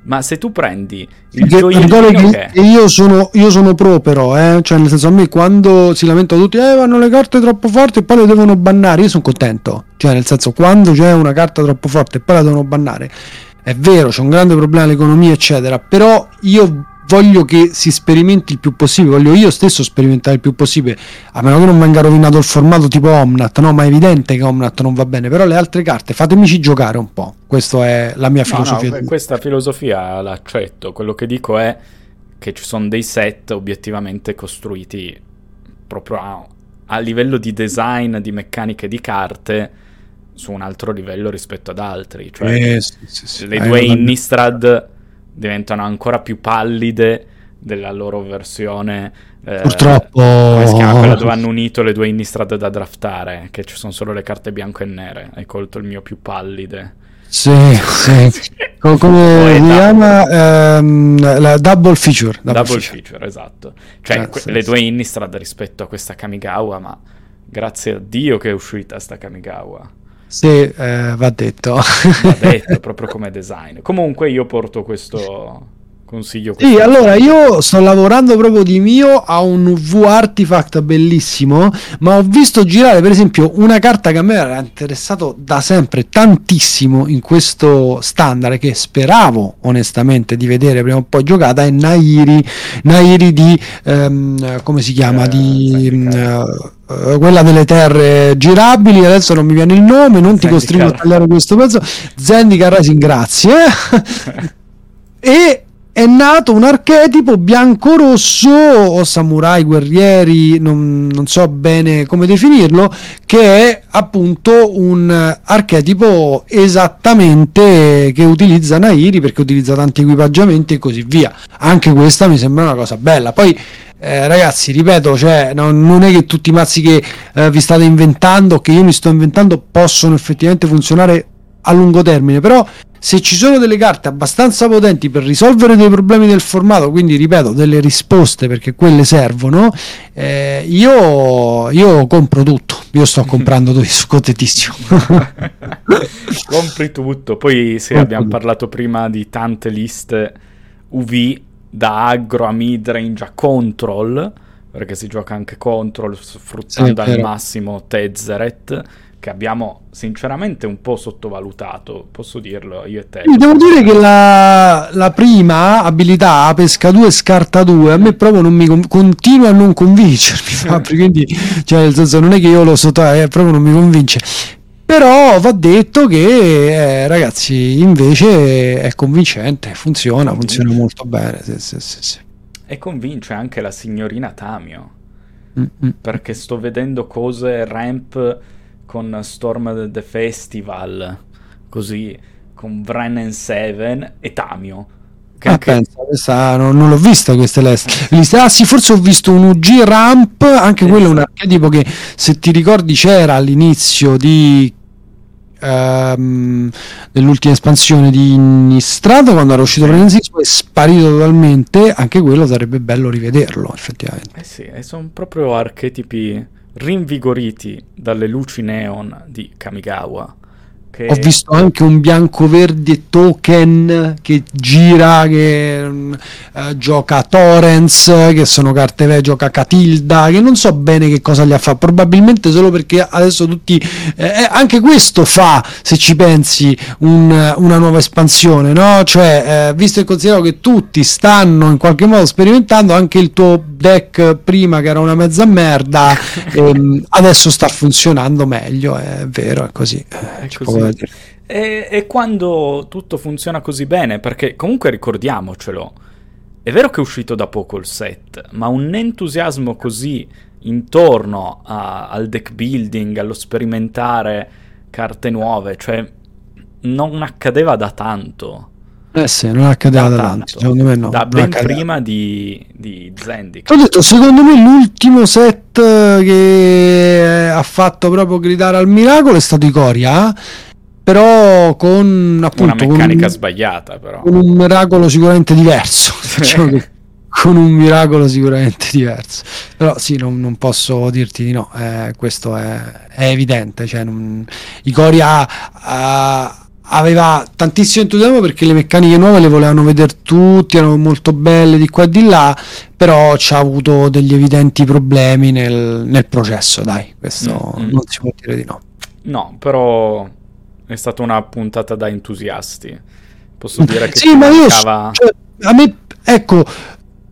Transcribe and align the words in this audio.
Ma 0.04 0.24
se 0.24 0.40
tu 0.40 0.52
prendi 0.52 1.08
il 1.34 1.48
gioiellino 1.48 2.32
che, 2.32 2.50
che... 2.52 2.60
Io, 2.60 2.88
sono, 2.88 3.30
io 3.34 3.52
sono 3.52 3.76
pro 3.76 4.00
però, 4.00 4.36
eh? 4.36 4.60
cioè 4.64 4.80
nel 4.80 4.90
senso 4.90 5.10
a 5.10 5.12
me 5.12 5.30
quando 5.30 5.94
si 5.94 6.08
lamentano 6.08 6.42
tutti, 6.42 6.58
eh 6.58 6.76
vanno 6.76 6.98
le 6.98 7.08
carte 7.08 7.40
troppo 7.40 7.68
forti 7.68 8.00
e 8.00 8.04
poi 8.04 8.18
le 8.18 8.26
devono 8.26 8.56
bannare, 8.56 9.04
io 9.04 9.10
sono 9.10 9.22
contento, 9.22 9.86
cioè 10.02 10.14
nel 10.14 10.26
senso 10.26 10.52
quando 10.52 10.94
c'è 10.94 11.14
una 11.14 11.32
carta 11.32 11.62
troppo 11.62 11.88
forte 11.88 12.18
e 12.18 12.22
poi 12.22 12.38
la 12.38 12.42
devono 12.42 12.64
bannare, 12.64 13.12
è 13.62 13.76
vero, 13.76 14.10
c'è 14.10 14.22
un 14.22 14.30
grande 14.30 14.56
problema 14.56 14.86
all'economia 14.86 15.32
eccetera, 15.32 15.78
però 15.78 16.28
io 16.42 16.86
voglio 17.08 17.46
che 17.46 17.70
si 17.72 17.92
sperimenti 17.92 18.54
il 18.54 18.60
più 18.60 18.76
possibile, 18.76 19.18
voglio 19.18 19.36
io 19.36 19.52
stesso 19.52 19.84
sperimentare 19.84 20.38
il 20.38 20.42
più 20.42 20.56
possibile, 20.56 20.98
a 21.34 21.44
meno 21.44 21.60
che 21.60 21.66
non 21.66 21.80
venga 21.80 22.02
rovinato 22.02 22.40
il 22.40 22.44
formato 22.44 22.88
tipo 22.88 23.10
Omnat, 23.10 23.60
no? 23.60 23.74
Ma 23.74 23.84
è 23.84 23.86
evidente 23.86 24.36
che 24.36 24.42
Omnat 24.42 24.82
non 24.82 24.96
va 24.96 25.06
bene, 25.06 25.30
però 25.30 25.46
le 25.46 25.56
altre 25.56 25.84
carte 25.84 26.16
fatemici 26.16 26.60
giocare 26.60 26.98
un 26.98 27.14
po', 27.14 27.36
questa 27.46 27.86
è 27.86 28.14
la 28.16 28.30
mia 28.30 28.44
filosofia. 28.44 28.90
No, 28.90 28.96
no, 29.02 29.06
questa 29.06 29.38
filosofia 29.38 30.20
l'accetto, 30.24 30.94
quello 30.94 31.14
che 31.14 31.28
dico 31.28 31.60
è 31.60 31.78
che 32.40 32.54
ci 32.54 32.64
sono 32.64 32.88
dei 32.88 33.04
set 33.04 33.52
obiettivamente 33.52 34.34
costruiti 34.34 35.16
proprio 35.86 36.18
a, 36.18 36.44
a 36.88 36.98
livello 36.98 37.38
di 37.38 37.54
design, 37.54 38.18
di 38.18 38.32
meccaniche 38.32 38.88
di 38.88 39.00
carte, 39.00 39.81
su 40.42 40.52
un 40.52 40.64
altro 40.64 40.92
livello 40.92 41.30
rispetto 41.30 41.70
ad 41.70 41.78
altri, 41.78 42.32
cioè 42.34 42.52
eh, 42.52 42.82
sì, 42.82 42.96
sì, 43.06 43.28
sì. 43.28 43.48
le 43.48 43.60
due 43.60 43.82
Innistrad 43.82 44.88
diventano 45.32 45.84
ancora 45.84 46.20
più 46.20 46.42
pallide 46.42 47.28
della 47.60 47.92
loro 47.92 48.24
versione. 48.24 49.14
Eh, 49.46 49.60
Purtroppo. 49.62 50.20
Come 50.20 50.66
si 50.66 50.74
chiama? 50.74 50.98
Quella 50.98 51.14
dove 51.14 51.30
hanno 51.30 51.48
unito 51.48 51.84
le 51.84 51.94
due 51.94 52.08
Innistrad 52.08 52.56
da 52.56 52.70
draftare, 52.70 53.50
che 53.52 53.64
ci 53.66 53.76
sono 53.76 53.92
solo 53.92 54.14
le 54.14 54.24
carte 54.24 54.52
bianco 54.52 54.82
e 54.82 54.88
nere. 54.88 55.30
Hai 55.36 55.46
colto 55.46 55.78
il 55.78 55.86
mio 55.86 56.02
più 56.02 56.20
pallide. 56.20 56.96
Sì, 57.28 57.54
sì. 57.76 58.32
come 58.80 59.58
si 59.58 59.62
chiama? 59.62 60.78
Um, 60.80 61.40
la 61.40 61.58
double 61.60 61.94
feature. 61.94 62.40
Double, 62.42 62.64
double 62.64 62.82
feature. 62.82 63.02
feature. 63.04 63.26
esatto. 63.28 63.74
Cioè, 64.02 64.18
ah, 64.18 64.28
que- 64.28 64.40
sì, 64.42 64.52
le 64.52 64.64
due 64.64 64.80
Innistrad 64.80 65.36
rispetto 65.36 65.84
a 65.84 65.88
questa 65.88 66.16
Kamigawa, 66.16 66.80
ma 66.80 67.00
grazie 67.46 67.94
a 67.94 68.00
Dio 68.00 68.40
che 68.40 68.50
è 68.50 68.54
uscita 68.54 68.98
sta 68.98 69.20
Kamigawa. 69.20 70.00
Sì, 70.32 70.48
eh, 70.48 71.14
va 71.18 71.30
detto. 71.30 71.74
Va 71.76 72.38
detto 72.40 72.80
proprio 72.82 73.10
come 73.10 73.30
design. 73.32 73.80
Comunque 73.82 74.30
io 74.30 74.46
porto 74.46 74.82
questo 74.82 75.71
consiglio. 76.12 76.56
Sì, 76.60 76.76
allora 76.76 77.16
io 77.16 77.62
sto 77.62 77.80
lavorando 77.80 78.36
proprio 78.36 78.64
di 78.64 78.82
mio 78.82 79.24
a 79.24 79.40
un 79.40 79.74
V 79.74 80.04
Artifact 80.06 80.82
bellissimo, 80.82 81.72
ma 82.00 82.18
ho 82.18 82.22
visto 82.22 82.66
girare 82.66 83.02
per 83.02 83.12
esempio 83.12 83.54
una 83.56 83.80
carta 83.80 84.12
che 84.12 84.18
a 84.18 84.22
me 84.22 84.36
era 84.36 84.60
interessato 84.60 85.34
da 85.38 85.62
sempre 85.62 86.10
tantissimo 86.10 87.08
in 87.08 87.22
questo 87.22 88.00
standard 88.02 88.60
che 88.60 88.74
speravo 88.74 89.56
onestamente 89.62 90.36
di 90.36 90.46
vedere 90.48 90.82
prima 90.82 90.98
o 90.98 91.06
poi 91.08 91.24
giocata 91.24 91.64
è 91.64 91.70
Nairi, 91.70 92.44
Nairi 92.84 93.32
di 93.32 93.60
um, 93.86 94.62
come 94.64 94.82
si 94.82 94.92
chiama? 94.92 95.24
Eh, 95.24 95.30
di 95.30 96.10
eh, 96.92 97.18
quella 97.18 97.42
delle 97.42 97.64
terre 97.64 98.34
girabili, 98.36 99.06
adesso 99.06 99.34
non 99.34 99.46
mi 99.46 99.54
viene 99.54 99.76
il 99.76 99.82
nome, 99.82 100.20
non 100.20 100.38
Zendikar. 100.38 100.40
ti 100.40 100.48
costringo 100.50 100.86
a 100.88 100.92
tagliare 100.92 101.26
questo 101.28 101.56
pezzo. 101.56 101.82
Zendikar 102.18 102.74
Rising, 102.74 103.00
grazie. 103.00 103.54
e 105.20 105.64
è 105.94 106.06
nato 106.06 106.54
un 106.54 106.64
archetipo 106.64 107.38
bianco-rosso 107.38 108.50
o 108.50 109.04
samurai 109.04 109.64
guerrieri, 109.64 110.58
non, 110.60 111.08
non, 111.08 111.28
so 111.28 111.48
bene 111.50 112.06
come 112.06 112.26
definirlo, 112.26 112.94
che 113.26 113.70
è 113.70 113.82
appunto 113.90 114.80
un 114.80 115.38
archetipo 115.44 116.46
esattamente 116.48 118.12
che 118.16 118.24
utilizza 118.24 118.78
Nairi 118.78 119.20
perché 119.20 119.42
utilizza 119.42 119.76
tanti 119.76 120.02
equipaggiamenti 120.02 120.76
e 120.76 120.80
così 120.80 121.04
via. 121.06 121.34
Anche 121.60 121.92
questa 121.92 122.28
mi 122.28 122.38
sembra 122.38 122.64
una 122.64 122.76
cosa 122.76 122.96
bella. 122.96 123.34
Poi 123.34 123.58
eh, 124.00 124.28
ragazzi, 124.28 124.72
ripeto, 124.72 125.16
cioè, 125.16 125.52
non, 125.54 125.86
non, 125.86 126.04
è 126.04 126.12
che 126.12 126.26
tutti 126.26 126.50
i 126.50 126.54
mazzi 126.54 126.82
che 126.82 127.04
eh, 127.36 127.52
vi 127.52 127.62
state 127.62 127.84
inventando, 127.84 128.60
che 128.60 128.72
io 128.72 128.84
mi 128.84 128.94
sto 128.94 129.10
inventando, 129.10 129.62
possono 129.70 130.16
effettivamente 130.16 130.66
funzionare 130.66 131.26
a 131.62 131.72
lungo 131.74 132.02
termine. 132.02 132.40
Però, 132.40 132.66
se 133.04 133.20
ci 133.20 133.36
sono 133.36 133.58
delle 133.58 133.78
carte 133.78 134.10
abbastanza 134.10 134.68
potenti 134.68 135.10
per 135.10 135.24
risolvere 135.24 135.76
dei 135.76 135.90
problemi 135.90 136.28
del 136.28 136.40
formato, 136.40 136.92
quindi 136.92 137.16
ripeto, 137.16 137.52
delle 137.52 137.80
risposte 137.80 138.48
perché 138.48 138.76
quelle 138.76 139.06
servono, 139.06 139.74
eh, 140.14 140.64
io, 140.68 141.72
io, 141.72 142.06
compro 142.06 142.44
tutto. 142.44 142.76
Io 142.92 143.04
sto 143.06 143.24
comprando 143.26 143.74
tutto, 143.74 143.86
sono 143.90 144.08
contentissimo. 144.08 144.76
Compri 146.46 146.92
tutto. 146.92 147.38
Poi, 147.38 147.80
se 147.80 147.98
abbiamo 147.98 148.28
parlato 148.28 148.68
prima 148.68 149.10
di 149.10 149.30
tante 149.30 149.70
liste 149.70 150.34
UV 150.90 151.40
da 151.72 152.06
aggro 152.06 152.46
a 152.46 152.52
midrange 152.52 153.24
a 153.24 153.32
control, 153.34 154.32
perché 154.70 154.94
si 154.94 155.08
gioca 155.08 155.34
anche 155.34 155.58
control 155.58 156.16
sfruttando 156.22 157.04
sì, 157.04 157.10
al 157.10 157.20
massimo 157.20 157.84
Tezzeret, 157.88 158.84
che 159.22 159.30
abbiamo 159.30 159.82
sinceramente 159.92 160.66
un 160.66 160.82
po' 160.82 160.96
sottovalutato, 160.96 162.08
posso 162.10 162.40
dirlo 162.40 162.88
io 162.88 163.02
e 163.02 163.08
te. 163.08 163.22
Devo 163.38 163.54
dire 163.54 163.84
che 163.84 163.94
la, 163.94 164.90
la 164.94 165.12
prima 165.12 165.84
abilità, 165.84 166.52
pesca 166.56 166.90
2 166.90 167.12
scarta 167.12 167.64
2, 167.64 167.94
a 167.94 167.98
me 167.98 168.14
proprio 168.14 168.42
non 168.42 168.56
mi 168.56 168.66
con- 168.66 168.88
continua 168.88 169.50
a 169.50 169.52
non 169.52 169.74
convincermi, 169.74 170.82
quindi 170.90 171.28
cioè, 171.66 171.82
nel 171.82 171.94
senso 171.94 172.20
non 172.20 172.34
è 172.34 172.40
che 172.40 172.48
io 172.48 172.64
lo 172.64 172.76
so, 172.76 172.88
eh, 172.88 173.28
proprio 173.28 173.52
non 173.52 173.62
mi 173.62 173.72
convince. 173.72 174.20
Però 174.84 175.40
va 175.40 175.52
detto 175.52 176.08
che, 176.08 177.04
eh, 177.04 177.08
ragazzi, 177.08 177.80
invece 177.80 178.82
è 178.82 178.94
convincente, 178.96 179.76
funziona, 179.76 180.34
funziona 180.34 180.74
molto 180.74 181.06
bene. 181.06 181.44
Sì, 181.44 181.60
sì, 181.60 181.80
sì. 181.80 182.18
E 182.66 182.78
convince 182.80 183.34
anche 183.34 183.62
la 183.62 183.72
signorina 183.72 184.32
Tamio. 184.32 184.90
Mm-mm. 185.60 185.94
Perché 186.02 186.34
sto 186.34 186.60
vedendo 186.60 187.06
cose 187.06 187.66
ramp 187.66 188.40
con 188.92 189.18
Storm 189.22 189.90
the 189.90 190.02
Festival, 190.02 191.18
così, 191.70 192.18
con 192.54 192.82
Brennan 192.82 193.32
7 193.32 194.16
e 194.20 194.34
Tamio. 194.34 194.88
Che 195.38 195.48
ah, 195.48 195.52
anche... 195.54 195.72
pensa, 195.72 195.94
questa, 196.06 196.58
non, 196.58 196.76
non, 196.76 196.90
l'ho 196.90 196.98
vista 196.98 197.34
queste 197.34 197.62
liste. 197.62 198.38
Ah 198.38 198.50
sì, 198.50 198.66
forse 198.66 198.92
ho 198.92 198.98
visto 198.98 199.32
un 199.32 199.46
UG 199.46 199.84
Ramp, 199.86 200.42
anche 200.42 200.86
quello 200.86 201.06
è 201.06 201.10
un 201.10 201.20
archetipo 201.20 201.70
che 201.70 201.86
se 202.18 202.38
ti 202.38 202.52
ricordi 202.52 202.94
c'era 202.94 203.36
all'inizio 203.36 204.18
di 204.18 204.74
ehm, 205.58 206.70
dell'ultima 207.14 207.54
espansione 207.54 208.12
di 208.12 208.34
Innistrado 208.34 209.32
quando 209.32 209.54
era 209.54 209.62
uscito 209.62 209.86
Frenzy 209.86 210.18
è 210.18 210.44
sparito 210.44 211.04
totalmente 211.04 211.94
anche 211.94 212.20
quello 212.20 212.46
sarebbe 212.46 212.80
bello 212.80 213.10
rivederlo 213.10 213.72
effettivamente 213.74 214.40
eh 214.40 214.44
sì 214.44 214.70
sono 214.82 215.10
proprio 215.14 215.56
archetipi 215.56 216.60
rinvigoriti 216.74 217.84
dalle 217.94 218.28
luci 218.28 218.62
neon 218.62 219.24
di 219.28 219.52
Kamigawa. 219.58 220.36
Che... 220.92 221.08
Ho 221.10 221.16
visto 221.16 221.52
anche 221.54 221.84
un 221.84 222.02
bianco-verde 222.02 223.04
token 223.10 224.16
che 224.22 224.44
gira, 224.52 225.26
che 225.28 225.84
uh, 225.84 226.78
gioca 226.78 227.24
Torrens, 227.24 228.06
che 228.34 228.46
sono 228.46 228.74
carte 228.74 229.06
vecchie, 229.06 229.22
gioca 229.22 229.50
Catilda, 229.50 230.28
che 230.30 230.42
non 230.42 230.56
so 230.56 230.74
bene 230.74 231.08
che 231.08 231.22
cosa 231.22 231.46
gli 231.46 231.54
ha 231.54 231.58
fatto, 231.58 231.78
probabilmente 231.78 232.52
solo 232.52 232.72
perché 232.72 233.06
adesso 233.08 233.48
tutti... 233.48 233.82
Eh, 234.16 234.26
eh, 234.26 234.48
anche 234.50 234.80
questo 234.80 235.24
fa, 235.24 235.66
se 235.82 235.98
ci 235.98 236.16
pensi, 236.16 236.78
un, 237.00 237.54
una 237.58 237.78
nuova 237.78 238.00
espansione, 238.00 238.74
no? 238.74 239.04
Cioè, 239.04 239.70
eh, 239.70 239.74
visto 239.76 240.00
e 240.00 240.04
considerato 240.04 240.44
che 240.44 240.60
tutti 240.60 241.04
stanno 241.04 241.70
in 241.70 241.78
qualche 241.78 242.06
modo 242.06 242.26
sperimentando, 242.26 242.94
anche 242.94 243.20
il 243.20 243.32
tuo 243.32 243.64
deck 243.66 244.36
prima 244.36 244.82
che 244.82 244.90
era 244.90 245.00
una 245.00 245.16
mezza 245.16 245.46
merda, 245.46 246.16
ehm, 246.54 247.04
adesso 247.10 247.50
sta 247.50 247.68
funzionando 247.68 248.46
meglio, 248.46 248.98
è 248.98 249.26
vero, 249.28 249.66
è 249.66 249.70
così. 249.72 250.04
È 250.08 250.48
così. 250.54 250.80
E, 251.46 251.88
e 251.90 252.08
quando 252.08 252.86
tutto 252.90 253.18
funziona 253.18 253.60
così 253.60 253.86
bene, 253.86 254.20
perché 254.20 254.56
comunque 254.56 254.90
ricordiamocelo, 254.90 255.94
è 256.64 256.72
vero 256.72 256.90
che 256.90 256.98
è 256.98 257.00
uscito 257.00 257.36
da 257.36 257.48
poco 257.48 257.78
il 257.78 257.86
set, 257.86 258.42
ma 258.52 258.68
un 258.68 258.94
entusiasmo 258.94 259.76
così 259.76 260.28
intorno 260.60 261.62
a, 261.64 262.08
al 262.10 262.30
deck 262.30 262.52
building, 262.54 263.18
allo 263.18 263.34
sperimentare 263.34 264.50
carte 264.90 265.30
nuove, 265.30 265.76
cioè 265.78 266.08
non 266.82 267.22
accadeva 267.22 267.76
da 267.76 267.92
tanto. 267.92 268.68
Eh 269.14 269.28
sì, 269.28 269.52
non 269.52 269.66
accadeva 269.66 270.08
da, 270.08 270.16
da 270.16 270.22
tanto, 270.22 270.60
secondo 270.60 270.84
me 270.86 270.96
no. 270.96 271.10
Da 271.10 271.26
ben 271.26 271.46
accadeva. 271.46 271.74
prima 271.74 272.00
di, 272.00 272.66
di 272.72 273.12
Zendikar. 273.14 273.76
Ho 273.76 273.82
detto, 273.82 274.02
secondo 274.02 274.42
me 274.42 274.62
l'ultimo 274.62 275.26
set 275.26 275.82
che 276.22 277.52
ha 277.54 277.64
fatto 277.64 278.10
proprio 278.10 278.40
gridare 278.40 278.78
al 278.78 278.88
miracolo 278.88 279.36
è 279.36 279.42
stato 279.42 279.66
Icoria 279.66 280.34
però 281.04 281.76
con 281.76 282.42
appunto 282.44 282.86
una 282.86 282.94
meccanica 282.94 283.26
con, 283.26 283.30
sbagliata 283.30 284.00
però. 284.00 284.22
con 284.22 284.36
un 284.36 284.50
miracolo 284.52 285.10
sicuramente 285.10 285.54
diverso. 285.54 286.14
Diciamo 286.38 286.80
con 287.32 287.56
un 287.56 287.72
miracolo 287.72 288.28
sicuramente 288.28 288.88
diverso. 288.92 289.44
Però 289.78 289.98
sì 289.98 290.18
non, 290.18 290.40
non 290.40 290.58
posso 290.58 291.10
dirti 291.10 291.46
di 291.46 291.52
no 291.54 291.72
eh, 291.76 292.14
questo 292.18 292.56
è, 292.56 293.08
è, 293.10 293.26
evidente 293.26 293.88
cioè, 293.88 294.04
non, 294.04 294.46
Icoria 294.84 295.42
uh, 295.44 296.52
aveva 296.94 297.46
tantissimo 297.56 298.04
entusiasmo 298.04 298.42
perché 298.42 298.66
le 298.66 298.74
meccaniche 298.74 299.18
nuove 299.18 299.40
le 299.40 299.48
volevano 299.48 299.84
vedere 299.84 300.18
tutti 300.22 300.78
erano 300.78 300.98
molto 300.98 301.32
belle 301.32 301.78
di 301.78 301.88
qua 301.88 302.04
e 302.04 302.10
di 302.10 302.26
là 302.26 302.56
però 302.96 303.36
ci 303.38 303.54
ha 303.54 303.58
avuto 303.58 304.10
degli 304.10 304.34
evidenti 304.34 304.84
problemi 304.84 305.52
nel, 305.52 306.04
nel 306.06 306.26
processo 306.28 306.82
dai 306.82 307.16
questo 307.18 307.76
mm-hmm. 307.78 307.90
non 307.90 308.02
si 308.06 308.20
può 308.20 308.30
dire 308.40 308.56
di 308.56 308.66
no. 308.66 308.82
No 309.24 309.56
però 309.58 310.28
è 310.94 310.98
stata 310.98 311.22
una 311.22 311.42
puntata 311.44 311.96
da 311.96 312.08
entusiasti. 312.08 313.00
Posso 313.58 313.84
dire 313.84 314.10
che 314.10 314.18
sì, 314.18 314.36
ma 314.36 314.50
io 314.50 314.70
cioè, 314.70 315.12
a 315.62 315.74
me 315.74 315.98
ecco 316.24 316.64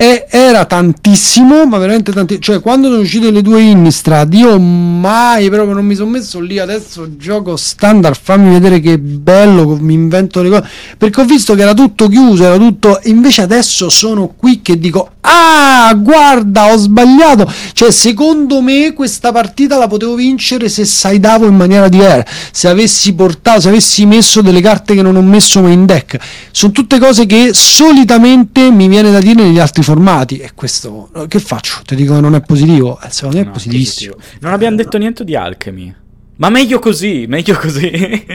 e 0.02 0.26
era 0.50 0.66
tantissimo, 0.66 1.66
ma 1.66 1.78
veramente 1.78 2.12
tantissimo. 2.12 2.44
Cioè, 2.44 2.62
quando 2.62 2.90
sono 2.90 3.02
uscite 3.02 3.32
le 3.32 3.42
due 3.42 3.62
Innistrad, 3.62 4.34
io 4.34 4.60
mai 4.60 5.50
proprio 5.50 5.74
non 5.74 5.86
mi 5.86 5.96
sono 5.96 6.10
messo 6.10 6.40
lì. 6.40 6.60
Adesso 6.60 7.18
gioco 7.18 7.56
standard, 7.56 8.18
fammi 8.22 8.52
vedere 8.52 8.80
che 8.80 8.98
bello, 9.00 9.78
mi 9.80 9.94
invento 9.94 10.42
le 10.42 10.50
cose. 10.50 10.68
Perché 10.98 11.22
ho 11.22 11.26
visto 11.26 11.56
che 11.56 11.62
era 11.62 11.74
tutto 11.74 12.08
chiuso, 12.08 12.44
era 12.44 12.58
tutto. 12.58 13.00
Invece 13.04 13.42
adesso 13.42 13.90
sono 13.90 14.34
qui 14.36 14.62
che 14.62 14.78
dico: 14.78 15.12
Ah, 15.22 15.94
guarda, 15.96 16.74
ho 16.74 16.78
sbagliato. 16.78 17.52
Cioè, 17.74 17.92
secondo 17.92 18.62
me 18.62 18.94
questa 18.94 19.32
partita 19.32 19.78
la 19.78 19.88
potevo 19.88 20.16
vincere 20.16 20.70
se 20.70 20.86
saidavo 20.86 21.46
in 21.46 21.56
maniera 21.56 21.88
diversa. 21.88 22.26
Se 22.52 22.68
avessi 22.68 23.14
portato, 23.14 23.62
se 23.62 23.70
avessi 23.70 24.06
messo 24.06 24.42
delle 24.42 24.62
carte 24.62 24.96
che 24.96 25.02
non 25.02 25.16
ho 25.16 25.22
messo 25.22 25.62
mai 25.62 25.74
in 25.74 25.86
deck. 25.86 26.18
Sono 26.52 26.72
tutte 26.72 27.00
cose 27.00 27.26
che 27.26 27.50
solitamente 27.54 28.72
mi 28.72 28.88
viene 28.88 29.12
da 29.12 29.20
dire 29.20 29.44
negli 29.44 29.60
altri 29.60 29.84
formati 29.84 30.39
e 30.42 30.52
questo 30.56 31.10
che 31.28 31.40
faccio? 31.40 31.82
Ti 31.86 31.96
dico 31.96 32.16
che 32.16 32.22
non 32.22 32.36
è 32.36 32.42
positivo? 32.42 33.00
Eh, 33.02 33.10
secondo 33.10 33.38
me 33.38 33.44
no, 33.44 33.50
è 33.50 33.54
positivissimo. 33.54 34.16
Positivo. 34.16 34.38
Non 34.42 34.54
abbiamo 34.54 34.76
detto 34.76 34.98
niente 34.98 35.24
di 35.24 35.36
Alchemy. 35.36 35.96
Ma 36.38 36.50
meglio 36.50 36.80
così, 36.80 37.26
meglio 37.28 37.58
così. 37.58 37.92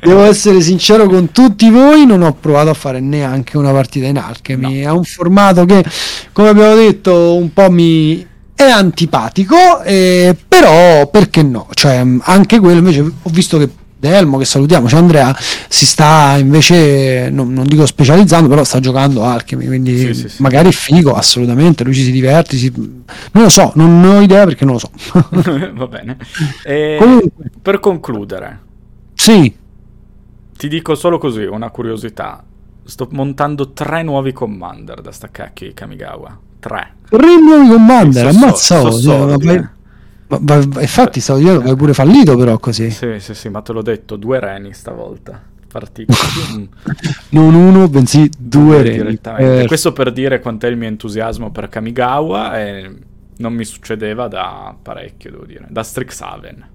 Devo 0.00 0.24
essere 0.24 0.60
sincero 0.60 1.06
con 1.06 1.32
tutti 1.32 1.70
voi, 1.70 2.04
non 2.04 2.22
ho 2.22 2.34
provato 2.34 2.68
a 2.68 2.74
fare 2.74 3.00
neanche 3.00 3.56
una 3.56 3.72
partita 3.72 4.06
in 4.06 4.18
Alchemy. 4.18 4.82
No. 4.82 4.88
È 4.88 4.90
un 4.90 5.04
formato 5.04 5.64
che, 5.64 5.82
come 6.32 6.50
abbiamo 6.50 6.74
detto, 6.74 7.34
un 7.34 7.50
po' 7.54 7.70
mi 7.70 8.26
è 8.54 8.64
antipatico, 8.64 9.82
eh, 9.82 10.36
però 10.46 11.08
perché 11.08 11.42
no? 11.42 11.68
Cioè, 11.72 12.04
anche 12.20 12.60
quello 12.60 12.78
invece 12.78 13.00
ho 13.00 13.30
visto 13.30 13.56
che 13.56 13.68
Delmo 14.02 14.36
che 14.36 14.44
salutiamo, 14.44 14.88
cioè 14.88 14.98
Andrea 14.98 15.32
si 15.68 15.86
sta 15.86 16.36
invece, 16.36 17.30
non, 17.30 17.52
non 17.52 17.68
dico 17.68 17.86
specializzando, 17.86 18.48
però 18.48 18.64
sta 18.64 18.80
giocando 18.80 19.22
Alchemy, 19.22 19.64
quindi 19.66 19.96
sì, 19.96 20.14
sì, 20.14 20.28
sì. 20.28 20.42
magari 20.42 20.70
è 20.70 20.72
figo, 20.72 21.12
assolutamente, 21.12 21.84
lui 21.84 21.94
ci 21.94 22.02
si 22.02 22.10
diverte, 22.10 22.56
si... 22.56 22.72
non 22.74 23.44
lo 23.44 23.48
so, 23.48 23.70
non 23.76 24.02
ho 24.02 24.20
idea 24.20 24.44
perché 24.44 24.64
non 24.64 24.74
lo 24.74 24.80
so. 24.80 24.90
Va 25.72 25.86
bene. 25.86 26.16
E 26.64 26.96
Comunque, 26.98 27.52
per 27.62 27.78
concludere, 27.78 28.58
sì. 29.14 29.56
Ti 30.56 30.68
dico 30.68 30.96
solo 30.96 31.18
così, 31.18 31.44
una 31.44 31.70
curiosità. 31.70 32.42
Sto 32.82 33.06
montando 33.12 33.70
tre 33.70 34.02
nuovi 34.02 34.32
commander 34.32 35.00
da 35.00 35.12
sta 35.12 35.28
cacchio 35.30 35.68
di 35.68 35.74
Kamigawa. 35.74 36.36
Tre. 36.58 36.94
Tre 37.08 37.36
nuovi 37.40 37.68
commander, 37.68 38.26
ammazza. 38.26 38.80
So, 38.80 38.90
so, 38.90 39.36
so, 39.36 39.38
ma, 40.40 40.64
ma, 40.66 40.80
infatti 40.80 41.20
stavo 41.20 41.38
dicendo 41.38 41.60
che 41.60 41.70
hai 41.70 41.76
pure 41.76 41.94
fallito 41.94 42.36
però 42.36 42.58
così. 42.58 42.90
Sì, 42.90 43.18
sì, 43.18 43.34
sì, 43.34 43.48
ma 43.48 43.60
te 43.60 43.72
l'ho 43.72 43.82
detto, 43.82 44.16
due 44.16 44.40
reni 44.40 44.72
stavolta. 44.72 45.42
Partito. 45.68 46.12
non 47.30 47.54
uno, 47.54 47.88
bensì 47.88 48.30
due, 48.38 48.82
due 48.82 48.82
reni. 48.82 49.18
Eh. 49.38 49.64
Questo 49.66 49.92
per 49.92 50.12
dire 50.12 50.40
quant'è 50.40 50.68
il 50.68 50.76
mio 50.76 50.88
entusiasmo 50.88 51.50
per 51.50 51.68
Kamigawa 51.68 52.60
e 52.60 52.90
non 53.38 53.54
mi 53.54 53.64
succedeva 53.64 54.28
da 54.28 54.74
parecchio, 54.80 55.30
devo 55.30 55.44
dire, 55.44 55.66
da 55.68 55.82
Strixhaven. 55.82 56.68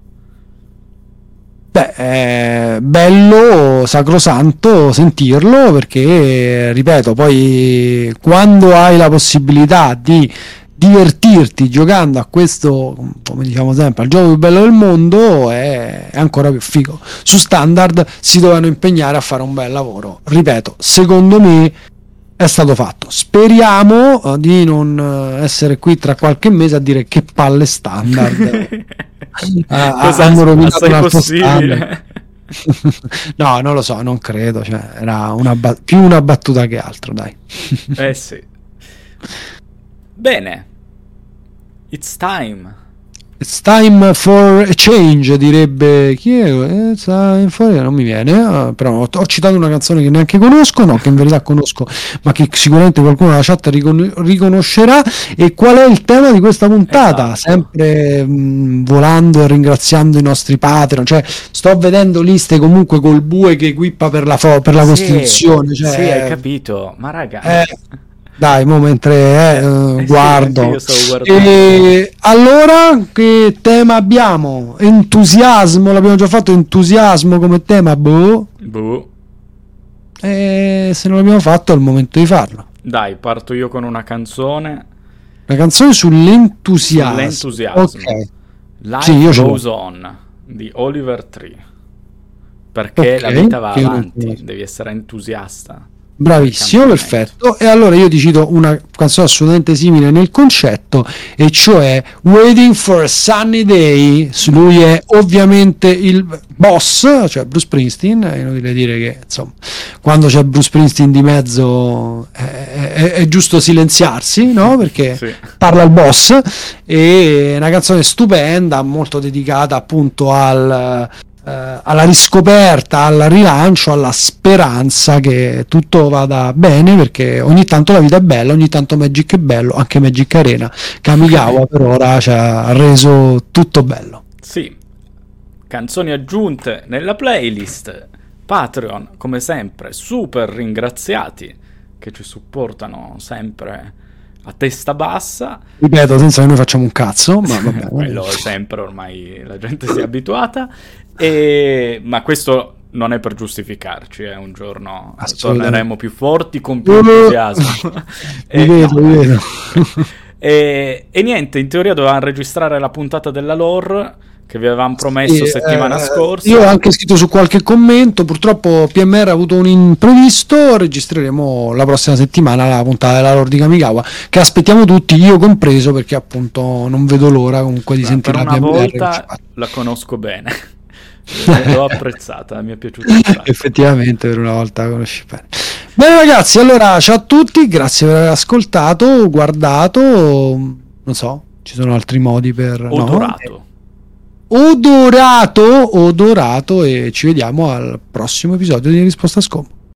Beh, 1.70 1.92
è 1.92 2.78
bello, 2.80 3.86
sacrosanto 3.86 4.92
sentirlo 4.92 5.72
perché, 5.72 6.72
ripeto, 6.72 7.14
poi 7.14 8.12
quando 8.20 8.74
hai 8.74 8.96
la 8.96 9.08
possibilità 9.08 9.94
di 9.94 10.32
divertirti 10.78 11.68
giocando 11.68 12.20
a 12.20 12.24
questo, 12.24 12.96
come 13.28 13.42
diciamo 13.42 13.72
sempre, 13.72 14.04
al 14.04 14.08
gioco 14.08 14.28
più 14.28 14.36
bello 14.36 14.60
del 14.60 14.70
mondo 14.70 15.50
è, 15.50 16.08
è, 16.10 16.18
ancora 16.18 16.52
più 16.52 16.60
figo. 16.60 17.00
Su 17.24 17.36
standard 17.36 18.06
si 18.20 18.38
dovevano 18.38 18.66
impegnare 18.66 19.16
a 19.16 19.20
fare 19.20 19.42
un 19.42 19.54
bel 19.54 19.72
lavoro. 19.72 20.20
Ripeto, 20.22 20.76
secondo 20.78 21.40
me 21.40 21.72
è 22.36 22.46
stato 22.46 22.76
fatto. 22.76 23.10
Speriamo 23.10 24.20
uh, 24.22 24.36
di 24.36 24.64
non 24.64 24.96
uh, 24.96 25.42
essere 25.42 25.78
qui 25.78 25.96
tra 25.96 26.14
qualche 26.14 26.48
mese 26.48 26.76
a 26.76 26.78
dire 26.78 27.06
che 27.06 27.22
palle 27.22 27.66
standard. 27.66 28.68
uh, 29.42 29.64
hanno 29.66 30.42
rovinato 30.44 30.84
un 30.84 30.92
altro 30.92 31.20
standard. 31.20 32.02
no, 33.34 33.60
non 33.60 33.74
lo 33.74 33.82
so, 33.82 34.00
non 34.00 34.18
credo. 34.18 34.62
Cioè, 34.62 34.90
era 35.00 35.32
una 35.32 35.56
ba- 35.56 35.76
più 35.84 35.98
una 35.98 36.22
battuta 36.22 36.66
che 36.66 36.78
altro, 36.78 37.12
dai. 37.12 37.36
eh 37.96 38.14
sì. 38.14 38.40
Bene. 40.18 40.66
It's 41.90 42.16
time. 42.16 42.74
It's 43.40 43.60
time 43.60 44.14
for 44.14 44.62
a 44.62 44.74
change, 44.74 45.38
direbbe 45.38 46.16
chi 46.16 46.40
è? 46.40 46.90
It's 46.90 47.04
time 47.04 47.46
for... 47.50 47.70
Non 47.70 47.94
mi 47.94 48.02
viene, 48.02 48.32
uh, 48.32 48.74
però 48.74 48.94
ho, 48.94 49.08
ho, 49.10 49.26
citato 49.26 49.54
una 49.54 49.68
canzone 49.68 50.02
che 50.02 50.10
neanche 50.10 50.38
conosco, 50.38 50.84
no, 50.84 50.96
che 50.96 51.08
in 51.08 51.14
verità 51.14 51.40
conosco, 51.40 51.86
ma 52.22 52.32
che 52.32 52.48
sicuramente 52.50 53.00
qualcuno 53.00 53.30
nella 53.30 53.42
chat 53.44 53.68
ricon- 53.68 54.12
riconoscerà. 54.16 55.04
E 55.36 55.54
qual 55.54 55.76
è 55.76 55.86
il 55.88 56.02
tema 56.02 56.32
di 56.32 56.40
questa 56.40 56.66
puntata? 56.66 57.34
Esatto. 57.34 57.36
Sempre 57.36 58.24
mh, 58.24 58.32
mm, 58.32 58.84
volando 58.86 59.44
e 59.44 59.46
ringraziando 59.46 60.18
i 60.18 60.22
nostri 60.22 60.58
Patreon, 60.58 61.06
cioè 61.06 61.22
sto 61.24 61.78
vedendo 61.78 62.22
liste 62.22 62.58
comunque 62.58 62.98
col 62.98 63.22
bue 63.22 63.54
che 63.54 63.68
equippa 63.68 64.10
per 64.10 64.26
la, 64.26 64.36
fo- 64.36 64.60
per 64.60 64.74
la 64.74 64.82
sì, 64.82 64.88
Costituzione. 64.88 65.74
Cioè, 65.74 65.90
sì, 65.92 66.00
hai 66.00 66.28
capito, 66.28 66.96
ma 66.98 67.10
raga... 67.10 67.62
Eh, 67.62 67.66
dai, 68.38 68.64
mo 68.64 68.78
mentre 68.78 69.14
eh, 69.14 69.64
eh, 69.64 70.04
guardo. 70.06 70.78
Sì, 70.78 71.12
e 71.24 72.12
allora, 72.20 73.04
che 73.12 73.56
tema 73.60 73.96
abbiamo? 73.96 74.76
Entusiasmo, 74.78 75.92
l'abbiamo 75.92 76.14
già 76.14 76.28
fatto 76.28 76.52
entusiasmo 76.52 77.40
come 77.40 77.62
tema, 77.62 77.96
boh. 77.96 78.46
Boh. 78.60 79.08
E 80.20 80.92
se 80.94 81.08
non 81.08 81.18
l'abbiamo 81.18 81.40
fatto 81.40 81.72
è 81.72 81.74
il 81.74 81.80
momento 81.80 82.20
di 82.20 82.26
farlo. 82.26 82.66
Dai, 82.80 83.16
parto 83.16 83.54
io 83.54 83.68
con 83.68 83.82
una 83.82 84.04
canzone. 84.04 84.86
Una 85.46 85.58
canzone 85.58 85.92
sull'entusiasmo. 85.92 87.14
Sull'entusiasmo. 87.14 87.82
Ok. 87.82 88.28
Life 88.82 89.02
sì, 89.02 89.12
io 89.16 89.32
Goes 89.32 89.64
On 89.64 90.16
di 90.44 90.70
Oliver 90.74 91.24
Tree. 91.24 91.56
Perché 92.70 93.16
okay, 93.16 93.20
la 93.20 93.40
vita 93.40 93.58
va 93.58 93.72
avanti, 93.72 94.38
devi 94.44 94.62
essere 94.62 94.90
entusiasta 94.90 95.88
Bravissimo, 96.20 96.84
perfetto. 96.86 97.56
E 97.60 97.66
allora 97.66 97.94
io 97.94 98.08
ti 98.08 98.18
cito 98.18 98.52
una 98.52 98.76
canzone 98.90 99.28
assolutamente 99.28 99.76
simile 99.76 100.10
nel 100.10 100.32
concetto, 100.32 101.06
e 101.36 101.48
cioè 101.50 102.02
Waiting 102.22 102.74
for 102.74 103.04
a 103.04 103.06
Sunny 103.06 103.64
Day. 103.64 104.28
Lui 104.46 104.80
è 104.80 105.00
ovviamente 105.06 105.86
il 105.88 106.26
boss, 106.56 107.28
cioè 107.28 107.44
Bruce 107.44 107.66
Springsteen. 107.66 108.22
È 108.22 108.36
inutile 108.36 108.72
dire 108.72 108.98
che 108.98 109.18
insomma, 109.22 109.52
quando 110.00 110.26
c'è 110.26 110.42
Bruce 110.42 110.66
Springsteen 110.66 111.12
di 111.12 111.22
mezzo 111.22 112.26
è, 112.32 112.42
è, 112.42 113.12
è 113.12 113.28
giusto 113.28 113.60
silenziarsi, 113.60 114.52
no? 114.52 114.76
Perché 114.76 115.14
sì. 115.22 115.32
parla 115.56 115.84
il 115.84 115.90
boss. 115.90 116.36
E 116.84 117.52
è 117.54 117.56
una 117.58 117.70
canzone 117.70 118.02
stupenda, 118.02 118.82
molto 118.82 119.20
dedicata 119.20 119.76
appunto 119.76 120.32
al 120.32 121.08
eh, 121.48 121.80
alla 121.82 122.04
riscoperta, 122.04 123.04
al 123.04 123.20
rilancio, 123.28 123.92
alla 123.92 124.12
speranza 124.12 125.18
che 125.20 125.64
tutto 125.66 126.08
vada 126.10 126.52
bene 126.52 126.94
perché 126.96 127.40
ogni 127.40 127.64
tanto 127.64 127.92
la 127.92 128.00
vita 128.00 128.16
è 128.16 128.20
bella, 128.20 128.52
ogni 128.52 128.68
tanto 128.68 128.96
Magic 128.96 129.34
è 129.34 129.38
bello, 129.38 129.74
anche 129.74 129.98
Magic 129.98 130.34
Arena. 130.34 130.72
Kamigawa 131.00 131.66
per 131.66 131.80
ora 131.80 132.20
ci 132.20 132.30
ha 132.30 132.72
reso 132.72 133.46
tutto 133.50 133.82
bello. 133.82 134.24
Sì, 134.40 134.76
canzoni 135.66 136.10
aggiunte 136.10 136.84
nella 136.86 137.14
playlist. 137.14 138.08
Patreon, 138.44 139.10
come 139.18 139.40
sempre, 139.40 139.92
super 139.92 140.48
ringraziati 140.48 141.54
che 141.98 142.10
ci 142.12 142.22
supportano 142.22 143.16
sempre 143.18 143.92
a 144.48 144.54
testa 144.56 144.94
bassa. 144.94 145.60
Ripeto, 145.78 146.18
senza 146.18 146.40
che 146.40 146.46
noi 146.46 146.56
facciamo 146.56 146.84
un 146.84 146.92
cazzo, 146.92 147.40
ma 147.40 147.60
vabbè. 147.60 147.88
Quello 147.92 148.22
sempre, 148.22 148.80
ormai 148.80 149.42
la 149.44 149.58
gente 149.58 149.86
si 149.86 149.98
è 149.98 150.02
abituata. 150.02 150.68
E... 151.18 152.00
Ma 152.02 152.22
questo 152.22 152.74
non 152.90 153.12
è 153.12 153.18
per 153.18 153.34
giustificarci, 153.34 154.22
eh. 154.22 154.36
un 154.36 154.52
giorno 154.52 155.16
torneremo 155.38 155.96
più 155.96 156.10
forti 156.10 156.60
con 156.60 156.82
più 156.82 156.94
entusiasmo. 156.94 157.92
e, 158.46 158.66
vedo, 158.66 159.00
no, 159.00 159.08
vedo. 159.08 159.40
e, 160.38 161.06
e 161.10 161.22
niente, 161.22 161.58
in 161.58 161.68
teoria 161.68 161.94
dovevamo 161.94 162.20
registrare 162.20 162.78
la 162.78 162.88
puntata 162.88 163.30
della 163.30 163.54
lore 163.54 164.14
che 164.48 164.58
vi 164.58 164.66
avevamo 164.66 164.94
promesso 164.94 165.44
sì, 165.44 165.50
settimana 165.50 165.96
eh, 165.96 166.04
scorsa. 166.04 166.48
Io 166.48 166.60
ho 166.60 166.66
anche 166.66 166.90
scritto 166.90 167.16
su 167.16 167.28
qualche 167.28 167.62
commento, 167.62 168.24
purtroppo 168.24 168.88
PMR 168.90 169.28
ha 169.28 169.32
avuto 169.32 169.56
un 169.56 169.66
imprevisto, 169.66 170.78
registreremo 170.78 171.74
la 171.74 171.84
prossima 171.84 172.16
settimana 172.16 172.66
la 172.66 172.82
puntata 172.82 173.16
della 173.16 173.34
Lord 173.34 173.50
di 173.50 173.58
Kamigawa, 173.58 174.02
che 174.30 174.38
aspettiamo 174.38 174.86
tutti, 174.86 175.16
io 175.16 175.38
compreso, 175.38 175.92
perché 175.92 176.14
appunto 176.14 176.88
non 176.88 177.04
vedo 177.04 177.28
l'ora 177.28 177.60
comunque 177.60 177.96
di 177.96 178.02
Beh, 178.02 178.08
sentire 178.08 178.42
la 178.42 178.44
PMR. 178.44 178.60
Volta 178.60 179.26
la 179.52 179.68
conosco 179.70 180.16
bene. 180.16 180.76
L'ho 181.66 181.84
apprezzata, 181.84 182.60
mi 182.62 182.72
è 182.72 182.76
piaciuta. 182.76 183.44
Effettivamente, 183.44 184.28
per 184.28 184.38
una 184.38 184.52
volta 184.52 184.88
conosci 184.88 185.24
bene. 185.28 185.46
Bene 185.94 186.16
ragazzi, 186.16 186.58
allora 186.58 186.98
ciao 187.00 187.16
a 187.16 187.20
tutti, 187.20 187.66
grazie 187.66 188.06
per 188.06 188.16
aver 188.16 188.28
ascoltato, 188.30 189.28
guardato, 189.28 190.00
non 190.00 191.14
so, 191.14 191.42
ci 191.62 191.74
sono 191.74 191.94
altri 191.94 192.18
modi 192.18 192.52
per... 192.52 192.86
Odorato. 192.88 193.50
No? 193.50 193.66
odorato, 194.48 195.98
odorato 195.98 196.82
e 196.82 197.10
ci 197.12 197.26
vediamo 197.26 197.70
al 197.70 198.00
prossimo 198.10 198.54
episodio 198.54 198.90
di 198.90 199.02
Risposta 199.02 199.40
a 199.40 199.42
Scombo. 199.42 199.76